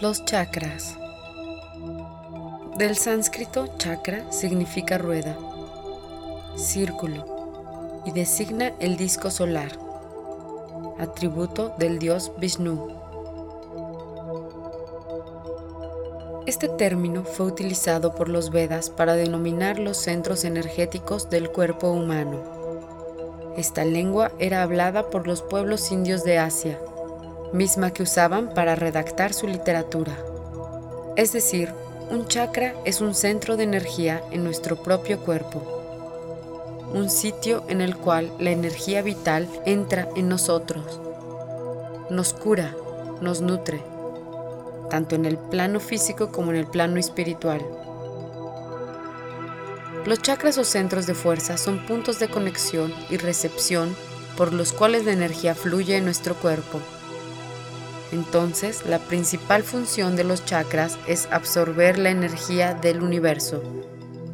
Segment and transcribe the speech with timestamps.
[0.00, 0.98] Los chakras.
[2.76, 5.36] Del sánscrito chakra significa rueda,
[6.56, 9.70] círculo y designa el disco solar,
[10.98, 12.88] atributo del dios Vishnu.
[16.46, 22.61] Este término fue utilizado por los Vedas para denominar los centros energéticos del cuerpo humano.
[23.56, 26.78] Esta lengua era hablada por los pueblos indios de Asia,
[27.52, 30.16] misma que usaban para redactar su literatura.
[31.16, 31.72] Es decir,
[32.10, 35.62] un chakra es un centro de energía en nuestro propio cuerpo,
[36.94, 41.00] un sitio en el cual la energía vital entra en nosotros,
[42.08, 42.74] nos cura,
[43.20, 43.82] nos nutre,
[44.90, 47.62] tanto en el plano físico como en el plano espiritual.
[50.06, 53.94] Los chakras o centros de fuerza son puntos de conexión y recepción
[54.36, 56.80] por los cuales la energía fluye en nuestro cuerpo
[58.12, 63.62] entonces, la principal función de los chakras es absorber la energía del universo,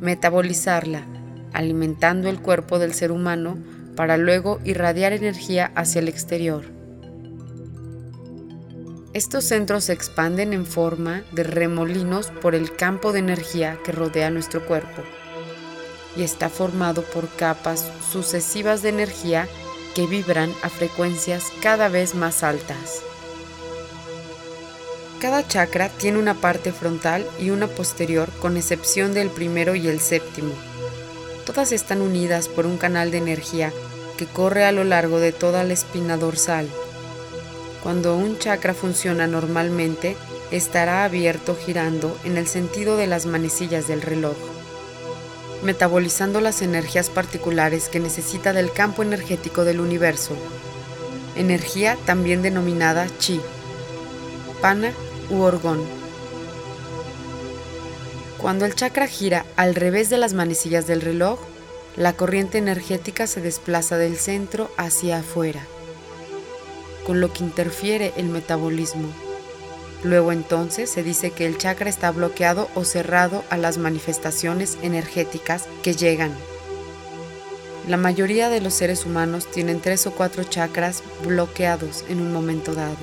[0.01, 1.07] metabolizarla,
[1.53, 3.57] alimentando el cuerpo del ser humano
[3.95, 6.65] para luego irradiar energía hacia el exterior.
[9.15, 14.31] Estos centros se expanden en forma de remolinos por el campo de energía que rodea
[14.31, 15.03] nuestro cuerpo
[16.17, 19.49] y está formado por capas sucesivas de energía
[19.95, 23.03] que vibran a frecuencias cada vez más altas.
[25.21, 29.99] Cada chakra tiene una parte frontal y una posterior con excepción del primero y el
[29.99, 30.53] séptimo.
[31.45, 33.73] Todas están unidas por un canal de energía
[34.17, 36.69] que corre a lo largo de toda la espina dorsal.
[37.83, 40.17] Cuando un chakra funciona normalmente,
[40.51, 44.37] estará abierto girando en el sentido de las manecillas del reloj,
[45.63, 50.37] metabolizando las energías particulares que necesita del campo energético del universo,
[51.37, 53.41] energía también denominada chi,
[54.61, 54.93] pana
[55.31, 55.83] u orgón.
[58.39, 61.41] Cuando el chakra gira al revés de las manecillas del reloj,
[61.97, 65.67] la corriente energética se desplaza del centro hacia afuera,
[67.05, 69.28] con lo que interfiere el metabolismo.
[70.05, 75.67] Luego entonces se dice que el chakra está bloqueado o cerrado a las manifestaciones energéticas
[75.83, 76.33] que llegan.
[77.89, 82.75] La mayoría de los seres humanos tienen tres o cuatro chakras bloqueados en un momento
[82.75, 82.97] dado.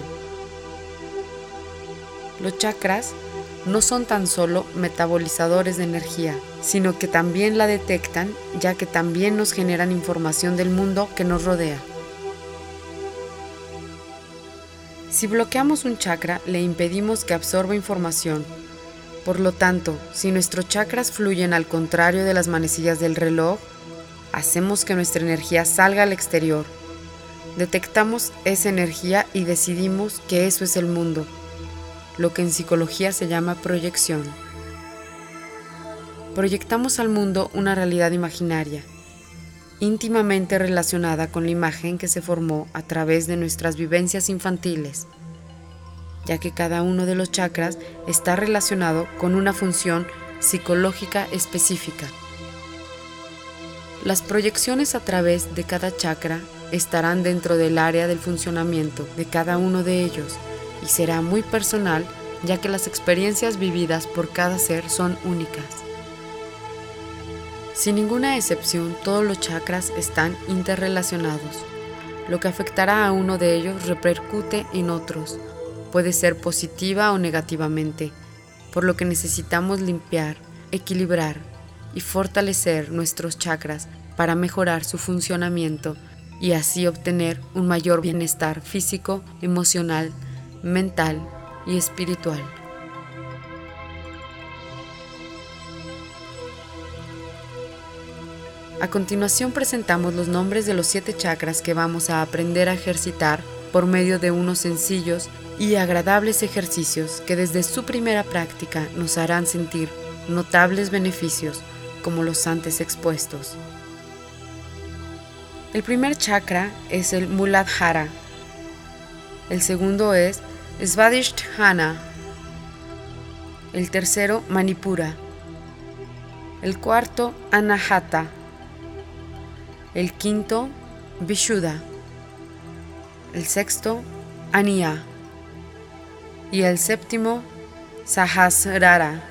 [2.40, 3.14] Los chakras
[3.66, 9.38] no son tan solo metabolizadores de energía, sino que también la detectan, ya que también
[9.38, 11.80] nos generan información del mundo que nos rodea.
[15.16, 18.44] Si bloqueamos un chakra, le impedimos que absorba información.
[19.24, 23.58] Por lo tanto, si nuestros chakras fluyen al contrario de las manecillas del reloj,
[24.34, 26.66] hacemos que nuestra energía salga al exterior.
[27.56, 31.26] Detectamos esa energía y decidimos que eso es el mundo
[32.18, 34.24] lo que en psicología se llama proyección.
[36.34, 38.84] Proyectamos al mundo una realidad imaginaria,
[39.80, 45.08] íntimamente relacionada con la imagen que se formó a través de nuestras vivencias infantiles,
[46.26, 47.78] ya que cada uno de los chakras
[48.08, 50.08] está relacionado con una función
[50.40, 52.08] psicológica específica.
[54.04, 56.40] Las proyecciones a través de cada chakra
[56.72, 60.36] estarán dentro del área del funcionamiento de cada uno de ellos
[60.84, 62.06] y será muy personal
[62.44, 65.85] ya que las experiencias vividas por cada ser son únicas.
[67.76, 71.66] Sin ninguna excepción, todos los chakras están interrelacionados.
[72.30, 75.38] Lo que afectará a uno de ellos repercute en otros,
[75.92, 78.14] puede ser positiva o negativamente,
[78.72, 80.38] por lo que necesitamos limpiar,
[80.72, 81.36] equilibrar
[81.94, 85.98] y fortalecer nuestros chakras para mejorar su funcionamiento
[86.40, 90.14] y así obtener un mayor bienestar físico, emocional,
[90.64, 91.28] mental
[91.68, 92.42] y espiritual.
[98.82, 103.42] A continuación presentamos los nombres de los siete chakras que vamos a aprender a ejercitar
[103.72, 109.48] por medio de unos sencillos y agradables ejercicios que desde su primera práctica nos harán
[109.48, 109.90] sentir
[110.28, 111.62] notables beneficios
[112.04, 113.54] como los antes expuestos.
[115.74, 118.10] El primer chakra es el Muladhara.
[119.50, 120.42] El segundo es
[120.84, 121.96] Svadhisthana.
[123.72, 125.16] El tercero, Manipura.
[126.62, 128.28] El cuarto, Anahata.
[129.96, 130.68] El quinto,
[131.22, 131.82] Vishuddha.
[133.34, 134.02] El sexto,
[134.52, 135.02] Aniya.
[136.52, 137.42] Y el séptimo,
[138.04, 139.22] Sahasrara.